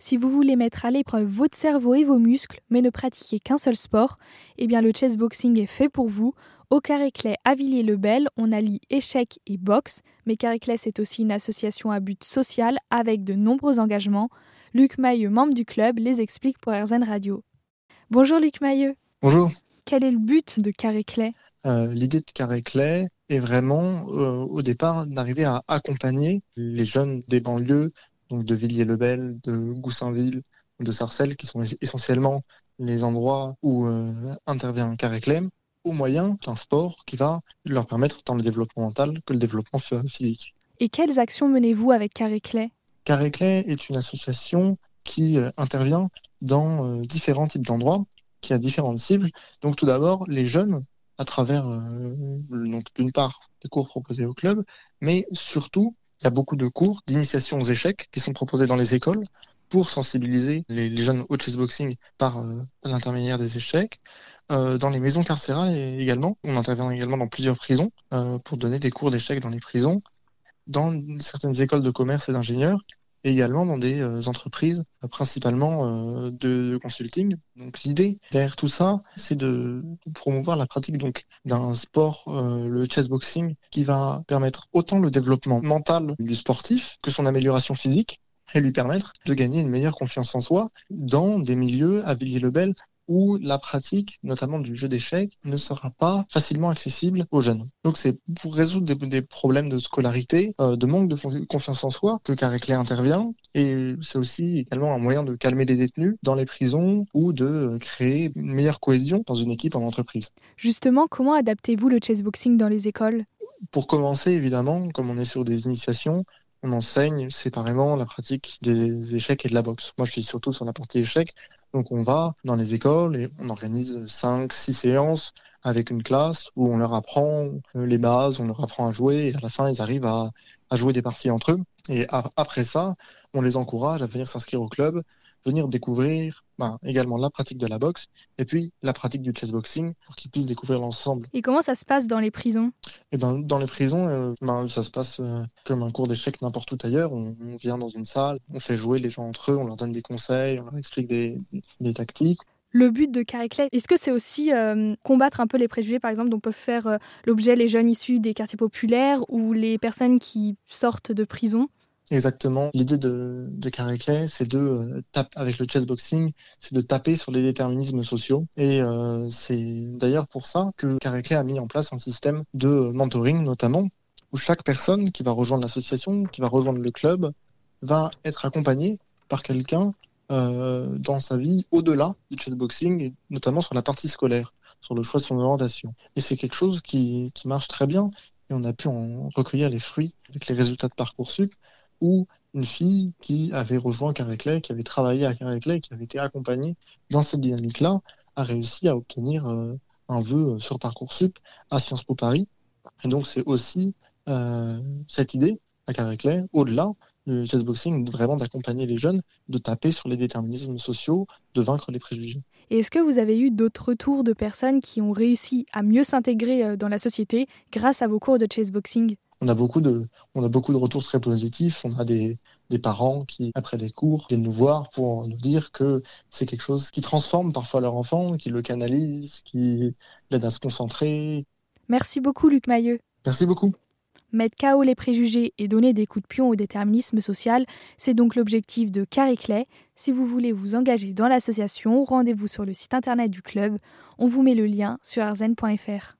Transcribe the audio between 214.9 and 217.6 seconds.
ont réussi à mieux s'intégrer dans la société